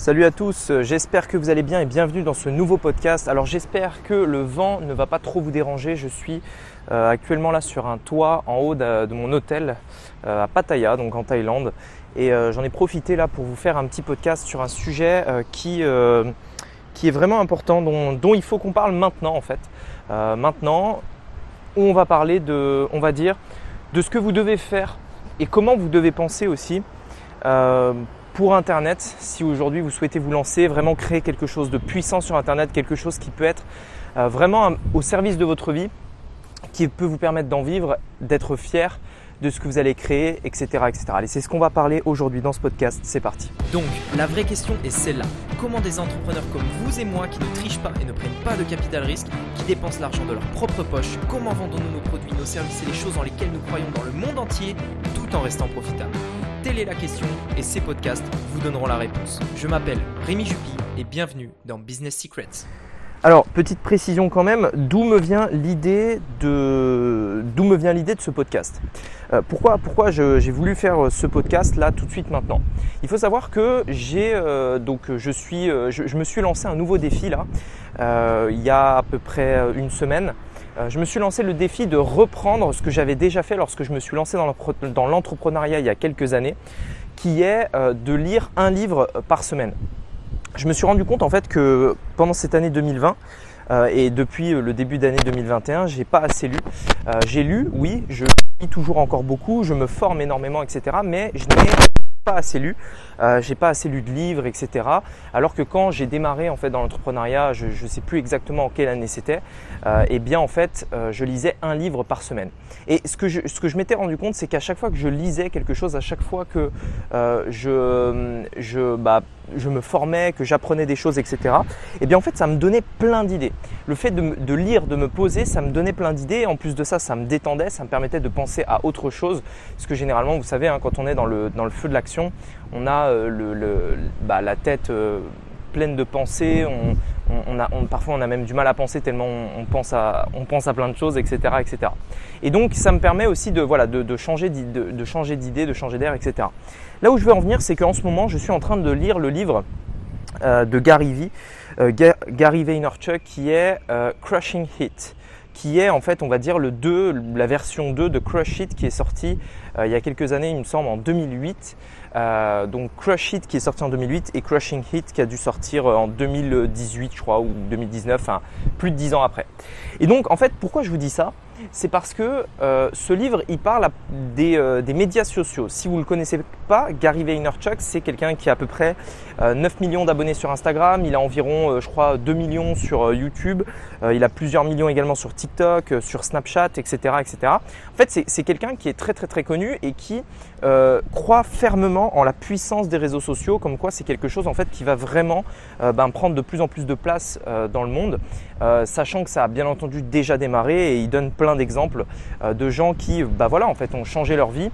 [0.00, 3.28] Salut à tous, j'espère que vous allez bien et bienvenue dans ce nouveau podcast.
[3.28, 5.94] Alors j'espère que le vent ne va pas trop vous déranger.
[5.94, 6.40] Je suis
[6.90, 9.76] euh, actuellement là sur un toit en haut de, mon hôtel
[10.26, 11.74] euh, à Pattaya, donc en Thaïlande.
[12.16, 15.22] Et euh, j'en ai profité là pour vous faire un petit podcast sur un sujet
[15.52, 19.60] qui, est vraiment important, dont, dont il faut qu'on parle maintenant en fait.
[20.08, 21.02] maintenant,
[21.76, 23.36] on va parler de, on va dire,
[23.92, 24.96] de ce que vous devez faire
[25.40, 26.82] et comment vous devez penser aussi
[28.40, 32.36] pour Internet, si aujourd'hui vous souhaitez vous lancer, vraiment créer quelque chose de puissant sur
[32.36, 33.64] Internet, quelque chose qui peut être
[34.16, 35.90] euh, vraiment au service de votre vie,
[36.72, 38.98] qui peut vous permettre d'en vivre, d'être fier
[39.42, 40.84] de ce que vous allez créer, etc.
[40.88, 41.04] etc.
[41.10, 43.00] Allez, c'est ce qu'on va parler aujourd'hui dans ce podcast.
[43.02, 43.50] C'est parti.
[43.74, 43.84] Donc,
[44.16, 45.26] la vraie question est celle-là.
[45.60, 48.56] Comment des entrepreneurs comme vous et moi qui ne trichent pas et ne prennent pas
[48.56, 52.46] de capital risque, qui dépensent l'argent de leur propre poche, comment vendons-nous nos produits, nos
[52.46, 54.74] services et les choses dans lesquelles nous croyons dans le monde entier,
[55.14, 56.16] tout en restant profitables?
[56.62, 59.40] Telle est la question et ces podcasts vous donneront la réponse.
[59.56, 62.66] Je m'appelle Rémi Jupy et bienvenue dans Business Secrets.
[63.22, 67.42] Alors, petite précision quand même, d'où me vient l'idée de,
[68.18, 68.82] ce podcast?
[69.32, 72.60] Euh, Pourquoi, pourquoi j'ai voulu faire ce podcast là tout de suite maintenant?
[73.02, 77.46] Il faut savoir que euh, euh, je, me suis lancé un nouveau défi là
[78.50, 80.34] il y a à peu près une semaine.
[80.78, 83.82] Euh, je me suis lancé le défi de reprendre ce que j'avais déjà fait lorsque
[83.82, 86.54] je me suis lancé dans l'entrepreneuriat il y a quelques années,
[87.16, 89.72] qui est euh, de lire un livre euh, par semaine.
[90.56, 93.16] Je me suis rendu compte en fait que pendant cette année 2020,
[93.92, 96.58] et depuis le début d'année 2021, j'ai pas assez lu.
[97.24, 98.24] j'ai lu, oui, je
[98.60, 100.96] lis toujours encore beaucoup, je me forme énormément, etc.
[101.04, 101.70] Mais je n'ai
[102.24, 102.76] pas assez lu,
[103.20, 104.86] euh, j'ai pas assez lu de livres, etc.
[105.32, 108.68] Alors que quand j'ai démarré en fait dans l'entrepreneuriat, je ne sais plus exactement en
[108.68, 109.40] quelle année c'était,
[109.86, 112.50] euh, et bien en fait euh, je lisais un livre par semaine.
[112.88, 114.96] Et ce que je, ce que je m'étais rendu compte, c'est qu'à chaque fois que
[114.96, 116.70] je lisais quelque chose, à chaque fois que
[117.12, 119.22] je, je, bah,
[119.56, 121.38] je me formais, que j'apprenais des choses, etc.
[122.00, 123.52] Et bien en fait ça me donnait plein d'idées.
[123.86, 126.46] Le fait de, lire, de me poser, ça me donnait plein d'idées.
[126.46, 129.42] En plus de ça, ça me détendait, ça me permettait de penser à autre chose.
[129.76, 131.94] Parce que généralement, vous savez, hein, quand on est dans le, dans le feu de
[131.94, 132.32] l'action,
[132.72, 135.20] on a euh, le, bah, la tête euh,
[135.72, 136.66] pleine de pensées,
[137.46, 140.44] on, a, parfois on a même du mal à penser tellement on, pense, à, on
[140.44, 141.92] pense à plein de choses, etc., etc.
[142.42, 145.98] Et donc ça me permet aussi de, voilà, de, changer d'idée, de, changer de changer
[145.98, 146.48] d'air, etc.
[147.02, 148.90] Là où je veux en venir, c'est qu'en ce moment, je suis en train de
[148.90, 149.64] lire le livre
[150.42, 151.30] euh, de Gary Vee,
[152.28, 153.78] Gary Vaynerchuk, qui est
[154.20, 155.16] Crushing Hit
[155.52, 158.74] qui est en fait, on va dire, le 2, la version 2 de Crush It
[158.74, 159.38] qui est sortie
[159.78, 161.76] il y a quelques années, il me semble, en 2008.
[162.16, 165.36] Euh, donc Crush Hit qui est sorti en 2008 et Crushing Hit qui a dû
[165.36, 168.40] sortir euh, en 2018 je crois ou 2019, enfin
[168.78, 169.46] plus de 10 ans après.
[170.00, 171.32] Et donc en fait pourquoi je vous dis ça?
[171.72, 173.88] C'est parce que euh, ce livre, il parle
[174.38, 175.68] euh, des, médias sociaux.
[175.68, 178.96] Si vous ne le connaissez pas, Gary Vaynerchuk, c'est quelqu'un qui a à peu près
[179.40, 183.62] 9 euh, millions d'abonnés sur Instagram, il a environ, je crois, 2 millions sur YouTube,
[184.02, 187.14] il a plusieurs millions également sur TikTok, sur Snapchat, etc.
[187.20, 187.36] etc.
[187.44, 190.22] En fait, c'est quelqu'un qui est très très très connu et qui
[191.12, 194.68] croit fermement en la puissance des réseaux sociaux, comme quoi c'est quelque chose en fait
[194.70, 195.44] qui va vraiment
[195.80, 197.38] ben, prendre de plus en plus de place
[197.72, 198.20] dans le monde,
[198.84, 202.04] sachant que ça a bien entendu déjà démarré et il donne plein d'exemples
[202.42, 204.70] euh, de gens qui, bah voilà, en fait, ont changé leur vie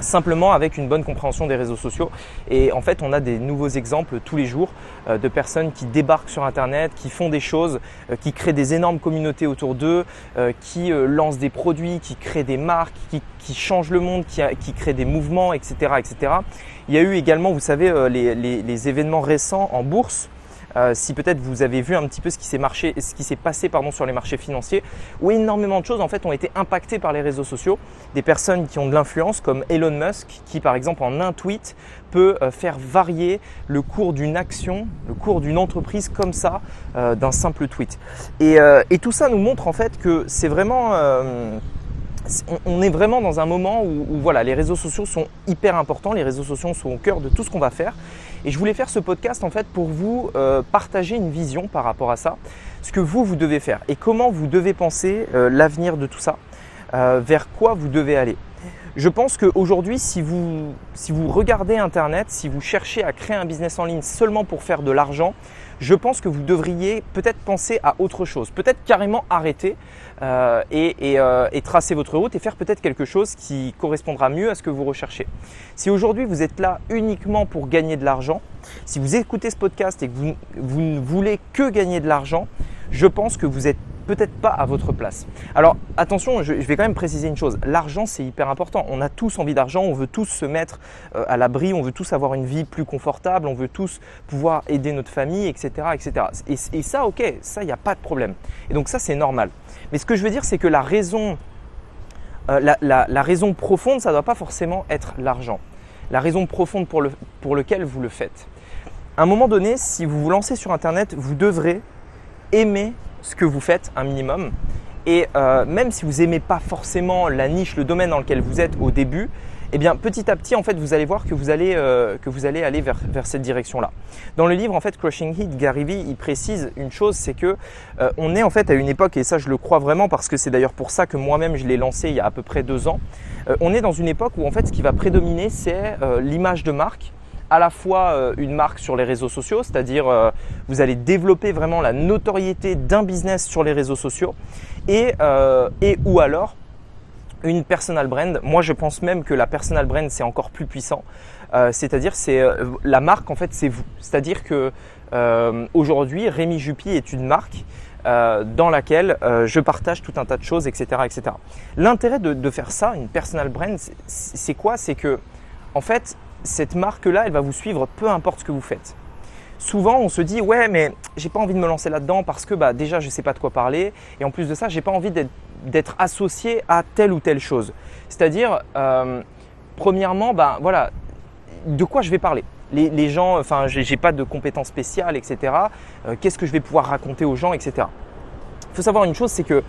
[0.00, 2.08] simplement avec une bonne compréhension des réseaux sociaux.
[2.48, 4.68] Et en fait, on a des nouveaux exemples tous les jours
[5.08, 7.80] euh, de personnes qui débarquent sur Internet, qui font des choses,
[8.10, 10.04] euh, qui créent des énormes communautés autour d'eux,
[10.60, 15.04] qui lancent des produits, qui créent des marques, qui, changent le monde, qui, créent des
[15.04, 15.74] mouvements, etc.
[16.88, 20.28] Il y a eu également, vous savez, les événements récents en bourse
[20.78, 22.44] euh, si peut-être vous avez vu un petit peu ce qui
[23.24, 24.82] s'est passé pardon sur les marchés financiers,
[25.20, 27.78] où énormément de choses en fait ont été impactées par les réseaux sociaux,
[28.14, 31.76] des personnes qui ont de l'influence comme Elon Musk, qui par exemple en un tweet
[32.10, 36.60] peut euh, faire varier le cours d'une action, le cours d'une entreprise comme ça,
[36.96, 37.98] euh, d'un simple tweet.
[38.40, 38.58] Et,
[38.90, 40.92] et, tout ça nous montre en fait que c'est vraiment
[42.66, 46.44] on est vraiment dans un moment où, les réseaux sociaux sont hyper importants, les réseaux
[46.44, 47.94] sociaux sont au cœur de tout ce qu'on va faire.
[48.44, 51.84] Et je voulais faire ce podcast en fait pour vous euh, partager une vision par
[51.84, 52.36] rapport à ça,
[52.82, 56.20] ce que vous, vous devez faire et comment vous devez penser euh, l'avenir de tout
[56.20, 56.36] ça,
[56.94, 58.36] euh, vers quoi vous devez aller.
[58.98, 63.44] Je pense qu'aujourd'hui, si vous, si vous regardez Internet, si vous cherchez à créer un
[63.44, 65.34] business en ligne seulement pour faire de l'argent,
[65.78, 69.76] je pense que vous devriez peut-être penser à autre chose, peut-être carrément arrêter
[70.22, 74.56] euh, euh, et, tracer votre route et faire peut-être quelque chose qui correspondra mieux à
[74.56, 75.28] ce que vous recherchez.
[75.76, 78.42] Si aujourd'hui vous êtes là uniquement pour gagner de l'argent,
[78.84, 82.48] si vous écoutez ce podcast et que vous, vous ne voulez que gagner de l'argent,
[82.90, 83.78] je pense que vous êtes
[84.08, 85.26] peut-être pas à votre place.
[85.54, 87.58] Alors attention, je, vais quand même préciser une chose.
[87.64, 88.86] L'argent, c'est hyper important.
[88.88, 90.80] On a tous envie d'argent, on veut tous se mettre
[91.14, 94.62] euh, à l'abri, on veut tous avoir une vie plus confortable, on veut tous pouvoir
[94.66, 95.88] aider notre famille, etc.
[95.92, 96.26] etc.
[96.72, 98.34] Et, ça, ok, ça, il n'y a pas de problème.
[98.70, 99.50] Et donc ça, c'est normal.
[99.92, 101.36] Mais ce que je veux dire, c'est que la raison,
[102.48, 105.60] euh, la, raison profonde, ça ne doit pas forcément être l'argent.
[106.10, 107.12] La raison profonde pour, le,
[107.42, 108.48] pour lequel vous le faites.
[109.18, 111.82] À un moment donné, si vous vous lancez sur Internet, vous devrez
[112.52, 114.52] aimer ce que vous faites un minimum.
[115.06, 118.60] Et euh, même si vous n'aimez pas forcément la niche, le domaine dans lequel vous
[118.60, 119.30] êtes au début,
[119.72, 122.28] eh bien petit à petit en fait vous allez voir que vous allez, euh, que
[122.28, 123.90] vous allez aller vers, vers cette direction-là.
[124.36, 127.56] Dans le livre en fait Crushing Heat, Gary Vee il précise une chose, c'est que
[128.00, 130.28] euh, on est en fait à une époque et ça je le crois vraiment parce
[130.28, 132.42] que c'est d'ailleurs pour ça que moi-même je l'ai lancé il y a à peu
[132.42, 133.00] près deux ans.
[133.60, 136.72] on est dans une époque où en fait ce qui va prédominer c'est l'image de
[136.72, 137.12] marque
[137.50, 140.30] à la fois euh, une marque sur les réseaux sociaux, c'est-à-dire euh,
[140.68, 144.34] vous allez développer vraiment la notoriété d'un business sur les réseaux sociaux,
[144.86, 146.56] et, euh, et ou alors
[147.44, 148.40] une personal brand.
[148.42, 151.04] Moi, je pense même que la personal brand c'est encore plus puissant.
[151.70, 152.44] c'est-à-dire, c'est
[152.84, 153.84] la marque en fait, c'est vous.
[154.00, 154.72] C'est-à-dire que
[155.72, 157.64] aujourd'hui, Rémi Jupy est une marque
[158.04, 161.36] dans laquelle je partage tout un tas de choses, etc., etc.
[161.76, 163.78] L'intérêt de, faire ça, une personal brand,
[164.08, 164.76] c'est quoi?
[164.76, 165.20] C'est que
[165.76, 168.96] en fait, cette marque-là, elle va vous suivre peu importe ce que vous faites.
[169.58, 172.54] Souvent, on se dit ouais, mais j'ai pas envie de me lancer là-dedans parce que
[172.54, 174.92] bah, déjà je sais pas de quoi parler et en plus de ça, j'ai pas
[174.92, 175.12] envie
[175.64, 177.72] d'être associé à telle ou telle chose.
[178.08, 179.22] C'est-à-dire, euh,
[179.76, 180.90] premièrement, bah, voilà,
[181.66, 182.44] de quoi je vais parler?
[182.70, 185.54] Les, gens, enfin, j'ai pas de compétences spéciales, etc.
[186.06, 187.86] Euh, qu'est-ce que je vais pouvoir raconter aux gens, etc.
[188.70, 189.62] Il faut savoir une chose, c'est que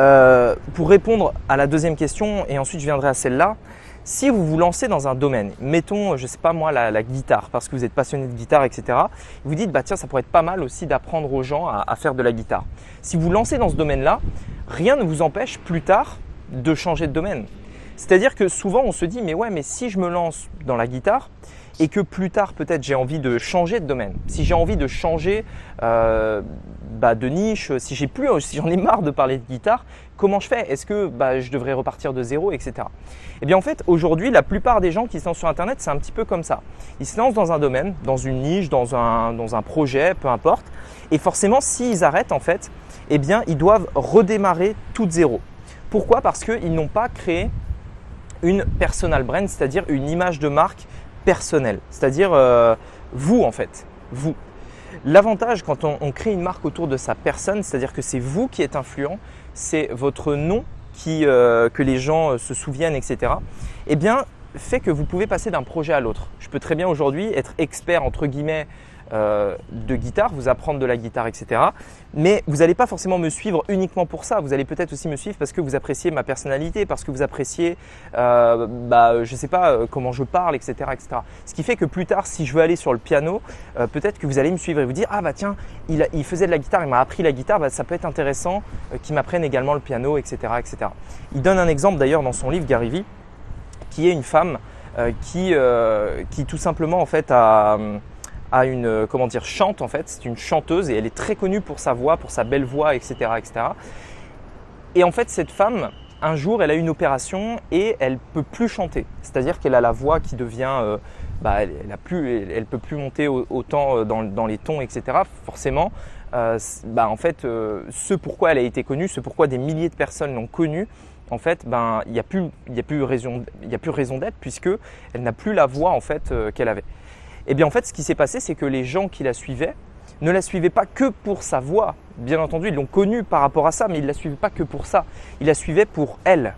[0.00, 3.56] euh, pour répondre à la deuxième question et ensuite je viendrai à celle-là,
[4.04, 7.68] si vous vous lancez dans un domaine, mettons, je sais pas moi, la, guitare, parce
[7.68, 8.98] que vous êtes passionné de guitare, etc.,
[9.44, 12.14] vous dites, bah tiens, ça pourrait être pas mal aussi d'apprendre aux gens à, faire
[12.14, 12.64] de la guitare.
[13.00, 14.20] Si vous vous lancez dans ce domaine-là,
[14.66, 16.18] rien ne vous empêche plus tard
[16.50, 17.46] de changer de domaine.
[17.96, 20.86] C'est-à-dire que souvent on se dit, mais ouais, mais si je me lance dans la
[20.86, 21.30] guitare,
[21.78, 24.86] et que plus tard peut-être j'ai envie de changer de domaine, si j'ai envie de
[24.86, 25.44] changer
[25.82, 26.42] euh,
[26.92, 29.84] bah, de niche, si j'ai plus, si j'en ai marre de parler de guitare,
[30.16, 30.70] comment je fais?
[30.70, 32.86] Est-ce que bah, je devrais repartir de zéro, etc.
[33.40, 35.90] Eh bien en fait aujourd'hui la plupart des gens qui se lancent sur Internet c'est
[35.90, 36.60] un petit peu comme ça.
[37.00, 40.64] Ils se lancent dans un domaine, dans une niche, dans un, projet, peu importe,
[41.10, 42.70] et forcément s'ils arrêtent en fait,
[43.10, 45.40] eh bien ils doivent redémarrer tout de zéro.
[45.90, 46.20] Pourquoi?
[46.20, 47.50] Parce qu'ils n'ont pas créé
[48.42, 50.86] une personal brand, c'est-à-dire une image de marque
[51.24, 52.76] personnel, c'est-à-dire euh,
[53.12, 54.34] vous en fait, vous.
[55.04, 58.62] L'avantage quand on, crée une marque autour de sa personne, c'est-à-dire que c'est vous qui
[58.62, 59.18] êtes influent,
[59.54, 60.64] c'est votre nom
[61.06, 63.32] euh, que les gens euh, se souviennent, etc.
[63.86, 64.24] Eh bien,
[64.54, 66.28] fait que vous pouvez passer d'un projet à l'autre.
[66.38, 68.66] Je peux très bien aujourd'hui être expert entre guillemets
[69.12, 71.60] euh, de guitare, vous apprendre de la guitare, etc.
[72.14, 74.40] Mais vous n'allez pas forcément me suivre uniquement pour ça.
[74.40, 77.22] Vous allez peut-être aussi me suivre parce que vous appréciez ma personnalité, parce que vous
[77.22, 77.76] appréciez,
[78.16, 81.20] euh, bah, je sais pas, euh, comment je parle, etc., etc.
[81.46, 83.40] Ce qui fait que plus tard, si je veux aller sur le piano,
[83.78, 85.56] euh, peut-être que vous allez me suivre et vous dire, ah bah tiens,
[85.88, 88.62] il, faisait de la guitare, il m'a appris la guitare, bah, ça peut être intéressant
[89.02, 90.76] qu'il m'apprenne également le piano, etc., etc.
[91.34, 93.04] Il donne un exemple d'ailleurs dans son livre, Gary Vee,
[93.90, 94.58] qui est une femme
[95.22, 95.54] qui,
[96.30, 97.78] qui tout simplement en fait a
[98.52, 100.08] à une euh, comment dire chante en fait.
[100.08, 102.94] C'est une chanteuse et elle est très connue pour sa voix, pour sa belle voix,
[102.94, 103.52] etc., etc.
[104.94, 105.90] Et en fait, cette femme,
[106.20, 109.06] un jour, elle a une opération et elle peut plus chanter.
[109.22, 110.98] C'est-à-dire qu'elle a la voix qui devient, euh,
[111.40, 115.22] bah, elle, a plus, elle, peut plus monter autant euh, dans, dans, les tons, etc.
[115.44, 115.90] Forcément,
[116.32, 120.34] bah, en fait, ce pourquoi elle a été connue, ce pourquoi des milliers de personnes
[120.34, 120.88] l'ont connue,
[121.30, 122.44] en fait, ben, il n'y a plus,
[122.76, 124.68] a plus raison, a plus raison d'être puisque
[125.14, 126.84] elle n'a plus la voix en fait qu'elle avait.
[127.46, 129.32] Et eh bien en fait, ce qui s'est passé, c'est que les gens qui la
[129.32, 129.74] suivaient
[130.20, 131.96] ne la suivaient pas que pour sa voix.
[132.16, 134.50] Bien entendu, ils l'ont connue par rapport à ça, mais ils ne la suivaient pas
[134.50, 135.04] que pour ça.
[135.40, 136.54] Ils la suivaient pour elle.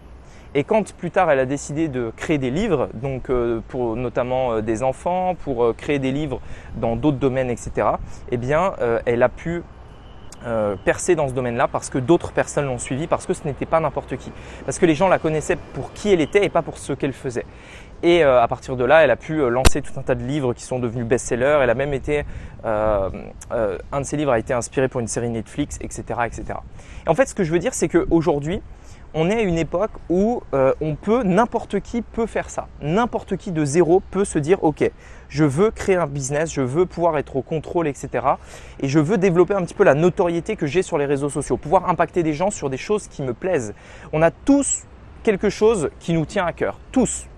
[0.57, 4.53] Et quand plus tard elle a décidé de créer des livres, donc euh, pour notamment
[4.53, 6.41] euh, des enfants, pour euh, créer des livres
[6.77, 7.89] dans d'autres domaines, etc.,
[8.31, 8.73] eh bien,
[9.07, 9.63] elle a pu
[10.85, 13.81] percer dans ce domaine-là parce que d'autres personnes l'ont suivi, parce que ce n'était pas
[13.81, 14.31] n'importe qui,
[14.67, 17.15] parce que les gens la connaissaient pour qui elle était et pas pour ce qu'elle
[17.15, 17.47] faisait.
[18.05, 20.23] Et euh, à partir de là, elle a pu euh, lancer tout un tas de
[20.23, 21.61] livres qui sont devenus best-sellers.
[21.63, 22.25] Elle a même été,
[22.67, 23.09] euh,
[23.51, 26.59] un de ses livres a été inspiré pour une série Netflix, etc., etc.
[27.07, 28.61] Et en fait, ce que je veux dire, c'est qu'aujourd'hui,
[29.15, 32.67] on est à une époque où on peut, n'importe qui peut faire ça.
[32.83, 34.91] N'importe qui de zéro peut se dire, ok,
[35.29, 38.27] je veux créer un business, je veux pouvoir être au contrôle, etc.
[38.81, 41.57] Et je veux développer un petit peu la notoriété que j'ai sur les réseaux sociaux,
[41.57, 43.73] pouvoir impacter des gens sur des choses qui me plaisent.
[44.13, 44.83] On a tous
[45.23, 47.29] quelque chose qui nous tient à cœur, tous.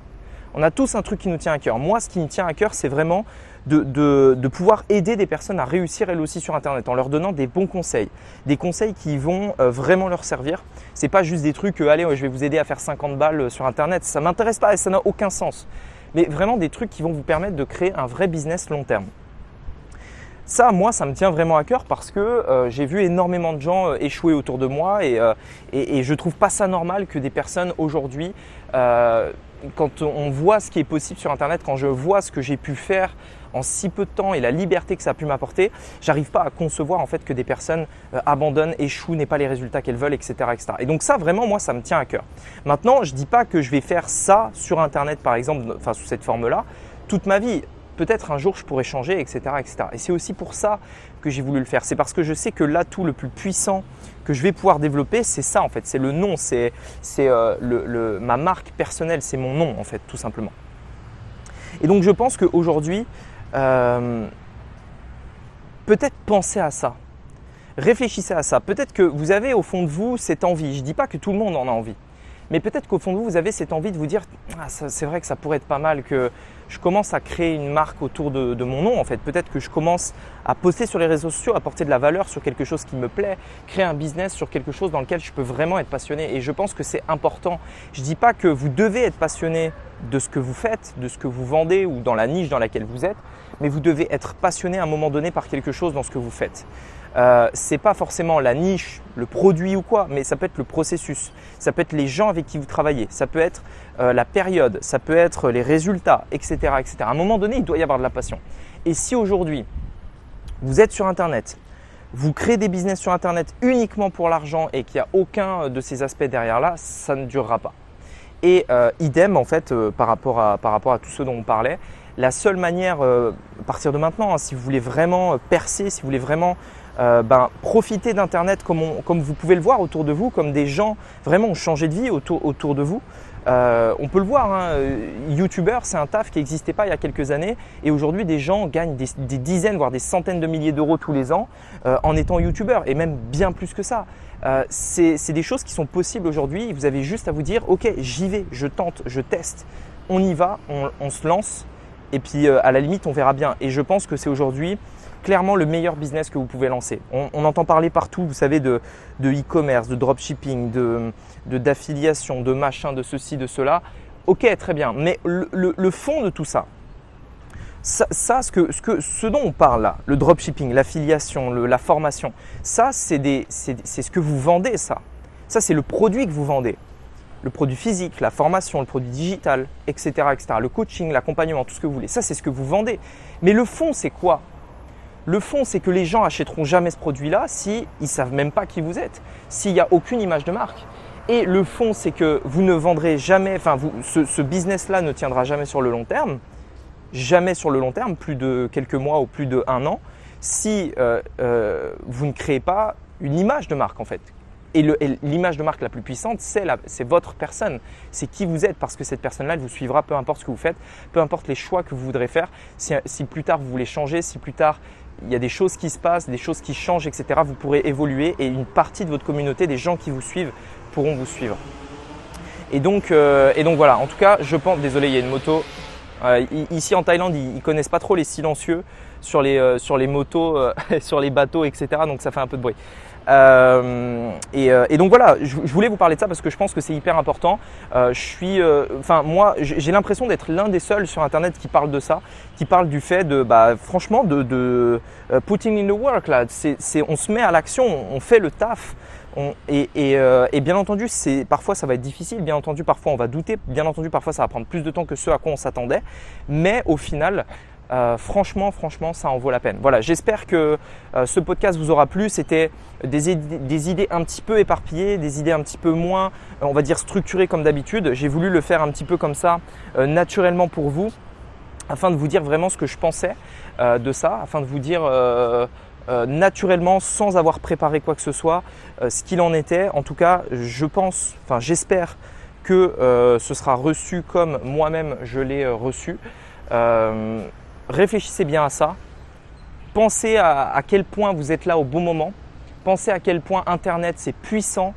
[0.58, 1.78] On a tous un truc qui nous tient à cœur.
[1.78, 3.26] Moi, ce qui me tient à cœur, c'est vraiment
[3.66, 7.46] de, pouvoir aider des personnes à réussir elles aussi sur Internet en leur donnant des
[7.46, 8.08] bons conseils,
[8.46, 10.64] des conseils qui vont euh, vraiment leur servir.
[10.94, 13.42] C'est pas juste des trucs, euh, allez, je vais vous aider à faire 50 balles
[13.42, 15.68] euh, sur Internet, ça m'intéresse pas et ça n'a aucun sens.
[16.14, 19.04] Mais vraiment des trucs qui vont vous permettre de créer un vrai business long terme.
[20.46, 23.94] Ça, moi, ça me tient vraiment à cœur parce que j'ai vu énormément de gens
[23.94, 25.20] échouer autour de moi et,
[25.72, 28.32] et, et, je trouve pas ça normal que des personnes aujourd'hui
[29.74, 32.56] quand on voit ce qui est possible sur Internet, quand je vois ce que j'ai
[32.56, 33.14] pu faire
[33.52, 36.42] en si peu de temps et la liberté que ça a pu m'apporter, j'arrive pas
[36.42, 39.96] à concevoir en fait que des personnes euh, abandonnent, échouent, n'aient pas les résultats qu'elles
[39.96, 40.34] veulent, etc..
[40.78, 42.24] Et donc ça vraiment moi ça me tient à cœur.
[42.64, 46.06] Maintenant je dis pas que je vais faire ça sur Internet par exemple, enfin sous
[46.06, 46.64] cette forme-là
[47.08, 47.62] toute ma vie
[47.96, 49.40] peut-être un jour je pourrais changer, etc.
[49.58, 49.76] etc.
[49.92, 50.78] Et c'est aussi pour ça
[51.20, 51.84] que j'ai voulu le faire.
[51.84, 53.82] C'est parce que je sais que l'atout le plus puissant
[54.24, 55.86] que je vais pouvoir développer, c'est ça en fait.
[55.86, 56.72] C'est le nom, c'est
[57.18, 60.52] euh, le, ma marque personnelle, c'est mon nom en fait, tout simplement.
[61.82, 63.06] Et donc je pense qu'aujourd'hui,
[63.54, 64.26] euh,
[65.86, 66.94] peut-être pensez à ça.
[67.78, 68.60] Réfléchissez à ça.
[68.60, 70.74] Peut-être que vous avez au fond de vous cette envie.
[70.74, 71.94] Je ne dis pas que tout le monde en a envie.
[72.50, 74.22] Mais peut-être qu'au fond de vous, vous avez cette envie de vous dire
[74.58, 76.30] ah, c'est vrai que ça pourrait être pas mal que
[76.68, 79.18] je commence à créer une marque autour de, mon nom en fait.
[79.18, 82.28] Peut-être que je commence à poster sur les réseaux sociaux, à porter de la valeur
[82.28, 85.32] sur quelque chose qui me plaît, créer un business sur quelque chose dans lequel je
[85.32, 86.34] peux vraiment être passionné.
[86.34, 87.60] Et je pense que c'est important.
[87.92, 89.72] Je ne dis pas que vous devez être passionné
[90.10, 92.58] de ce que vous faites, de ce que vous vendez ou dans la niche dans
[92.58, 93.16] laquelle vous êtes,
[93.60, 96.18] mais vous devez être passionné à un moment donné par quelque chose dans ce que
[96.18, 96.66] vous faites.
[97.16, 100.64] Euh, c'est pas forcément la niche, le produit ou quoi, mais ça peut être le
[100.64, 103.62] processus, ça peut être les gens avec qui vous travaillez, ça peut être
[104.00, 106.96] euh, la période, ça peut être les résultats, etc., etc.
[107.00, 108.38] À un moment donné, il doit y avoir de la passion.
[108.84, 109.64] Et si aujourd'hui,
[110.60, 111.56] vous êtes sur Internet,
[112.12, 115.80] vous créez des business sur Internet uniquement pour l'argent et qu'il n'y a aucun de
[115.80, 117.72] ces aspects derrière là, ça ne durera pas.
[118.42, 121.42] Et euh, idem en fait par, rapport à, par rapport à tout ce dont on
[121.42, 121.78] parlait,
[122.18, 123.32] la seule manière, à
[123.66, 126.56] partir de maintenant, hein, si vous voulez vraiment percer, si vous voulez vraiment
[126.98, 128.80] euh, ben, profitez d'Internet comme,
[129.20, 132.10] vous pouvez le voir autour de vous, comme des gens vraiment ont changé de vie
[132.10, 133.02] autour, autour de vous.
[133.46, 136.88] Euh, on peut le voir, hein, euh, YouTuber, c'est un taf qui n'existait pas il
[136.88, 140.46] y a quelques années et aujourd'hui des gens gagnent des, dizaines, voire des centaines de
[140.48, 141.48] milliers d'euros tous les ans
[141.84, 144.06] en étant YouTuber et même bien plus que ça.
[144.68, 146.72] c'est des choses qui sont possibles aujourd'hui.
[146.72, 149.64] Vous avez juste à vous dire, ok, j'y vais, je tente, je teste,
[150.08, 151.66] on y va, on se lance
[152.12, 153.54] et puis à la limite on verra bien.
[153.60, 154.76] Et je pense que c'est aujourd'hui
[155.26, 157.00] clairement le meilleur business que vous pouvez lancer.
[157.12, 158.80] On, entend parler partout, vous savez, de
[159.20, 161.12] e-commerce, de, dropshipping, de,
[161.46, 163.82] d'affiliation, de, machin, de ceci, de cela.
[164.28, 164.92] Ok, très bien.
[164.92, 166.66] Mais le, fond de tout ça,
[167.82, 168.06] ça,
[168.40, 172.90] ce, que, ce, que, ce dont on parle là, le dropshipping, l'affiliation, la formation, ça,
[172.92, 173.18] c'est
[173.48, 175.00] ce que vous vendez, ça.
[175.48, 176.76] Ça, c'est le produit que vous vendez.
[177.42, 180.46] Le produit physique, la formation, le produit digital, etc., etc.
[180.60, 182.08] Le coaching, l'accompagnement, tout ce que vous voulez.
[182.08, 183.00] Ça, c'est ce que vous vendez.
[183.42, 184.40] Mais le fond, c'est quoi?
[185.26, 188.64] Le fond, c'est que les gens achèteront jamais ce produit-là si ils savent même pas
[188.64, 190.86] qui vous êtes, s'il n'y a aucune image de marque.
[191.28, 195.64] Et le fond, c'est que vous ne vendrez jamais, enfin, ce, business-là ne tiendra jamais
[195.64, 196.38] sur le long terme,
[197.12, 200.00] jamais sur le long terme, plus de quelques mois ou plus de an,
[200.40, 204.20] si euh, euh, vous ne créez pas une image de marque en fait.
[204.74, 204.82] Et
[205.22, 207.80] l'image de marque la plus puissante, c'est votre personne.
[208.10, 210.50] C'est qui vous êtes parce que cette personne-là, elle vous suivra peu importe ce que
[210.50, 210.76] vous faites,
[211.12, 212.50] peu importe les choix que vous voudrez faire.
[212.76, 214.78] Si, si plus tard vous voulez changer, si plus tard
[215.22, 217.40] il y a des choses qui se passent, des choses qui changent, etc.
[217.44, 220.52] Vous pourrez évoluer et une partie de votre communauté, des gens qui vous suivent,
[220.92, 221.56] pourront vous suivre.
[222.72, 225.20] Et donc, euh, et donc voilà, en tout cas, je pense, désolé, il y a
[225.20, 225.64] une moto.
[226.24, 228.82] Euh, ici en Thaïlande, ils, ne connaissent pas trop les silencieux
[229.20, 230.58] sur les, euh, sur les motos,
[231.00, 231.88] sur les bateaux, etc.
[232.06, 232.74] Donc ça fait un peu de bruit.
[233.28, 236.72] Euh, euh, et, donc voilà, je, voulais vous parler de ça parce que je pense
[236.72, 237.58] que c'est hyper important.
[237.94, 238.60] Euh, je suis,
[238.98, 242.20] enfin moi, j'ai l'impression d'être l'un des seuls sur Internet qui parle de ça,
[242.56, 245.00] qui parle du fait de, bah, franchement, de, de
[245.46, 246.44] putting in the work là.
[246.48, 246.76] C'est,
[247.08, 248.94] on se met à l'action, on fait le taf.
[249.68, 252.40] et, et, bien entendu, c'est parfois ça va être difficile.
[252.40, 253.58] Bien entendu, parfois on va douter.
[253.66, 256.02] Bien entendu, parfois ça va prendre plus de temps que ce à quoi on s'attendait.
[256.48, 257.44] Mais au final,
[257.92, 259.78] euh, franchement, franchement, ça en vaut la peine.
[259.80, 260.76] Voilà, j'espère que
[261.14, 262.28] euh, ce podcast vous aura plu.
[262.28, 262.70] C'était
[263.04, 266.98] des, idées un petit peu éparpillées, des idées un petit peu moins, on va dire,
[266.98, 268.12] structurées comme d'habitude.
[268.12, 269.60] J'ai voulu le faire un petit peu comme ça,
[269.96, 271.12] euh, naturellement pour vous,
[271.88, 273.36] afin de vous dire vraiment ce que je pensais
[273.78, 275.02] de ça, afin de vous dire
[276.08, 278.62] naturellement, sans avoir préparé quoi que ce soit,
[279.06, 279.90] ce qu'il en était.
[279.90, 282.16] En tout cas, je pense, enfin j'espère
[282.64, 286.18] que ce sera reçu comme moi-même je l'ai reçu
[287.88, 288.96] réfléchissez bien à ça.
[289.94, 292.32] Pensez à, quel point vous êtes là au bon moment.
[292.84, 294.92] Pensez à quel point Internet c'est puissant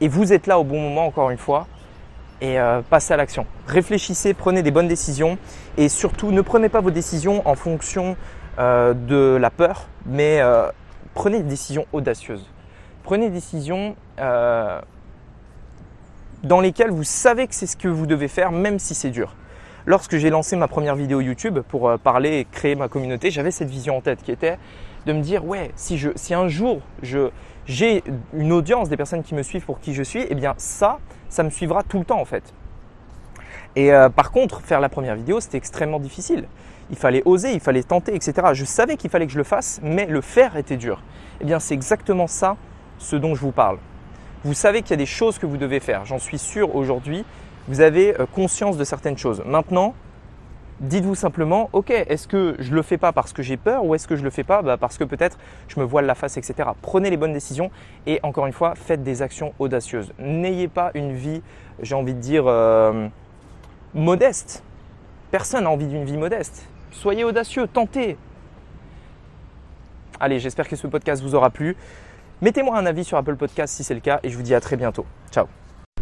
[0.00, 1.66] et vous êtes là au bon moment encore une fois.
[2.40, 3.46] Et euh, passez à l'action.
[3.66, 5.38] Réfléchissez, prenez des bonnes décisions
[5.76, 8.16] Et surtout, ne prenez pas vos décisions en fonction
[8.58, 10.70] euh, de la peur, mais euh,
[11.14, 12.48] prenez des décisions audacieuses.
[13.02, 13.96] Prenez des décisions
[16.42, 19.34] dans lesquelles vous savez que c'est ce que vous devez faire, même si c'est dur.
[19.88, 23.70] Lorsque j'ai lancé ma première vidéo YouTube pour parler et créer ma communauté, j'avais cette
[23.70, 24.58] vision en tête qui était
[25.06, 26.82] de me dire ouais, si, je, un jour
[27.64, 28.04] j'ai
[28.34, 30.98] une audience, des personnes qui me suivent pour qui je suis, eh bien ça,
[31.30, 32.52] ça me suivra tout le temps en fait.
[33.76, 36.44] Et euh, par contre, faire la première vidéo, c'était extrêmement difficile.
[36.90, 38.48] Il fallait oser, il fallait tenter, etc.
[38.52, 41.00] Je savais qu'il fallait que je le fasse, mais le faire était dur.
[41.40, 42.58] Eh bien, c'est exactement ça
[42.98, 43.78] ce dont je vous parle.
[44.44, 46.04] Vous savez qu'il y a des choses que vous devez faire.
[46.04, 47.24] J'en suis sûr aujourd'hui.
[47.68, 49.42] Vous avez euh, conscience de certaines choses.
[49.44, 49.94] Maintenant,
[50.80, 54.08] dites-vous simplement, ok, est-ce que je le fais pas parce que j'ai peur ou est-ce
[54.08, 56.70] que je le fais pas bah, parce que peut-être je me voile la face, etc.
[56.80, 57.70] Prenez les bonnes décisions
[58.06, 60.12] et encore une fois, faites des actions audacieuses.
[60.18, 61.42] N'ayez pas une vie,
[61.82, 63.08] j'ai envie de dire, euh,
[63.94, 64.64] modeste.
[65.30, 66.68] Personne n'a envie d'une vie modeste.
[66.90, 68.16] Soyez audacieux, tentez.
[70.20, 71.76] Allez, j'espère que ce podcast vous aura plu.
[72.40, 74.60] Mettez-moi un avis sur Apple Podcast si c'est le cas et je vous dis à
[74.60, 75.04] très bientôt.
[75.30, 75.46] Ciao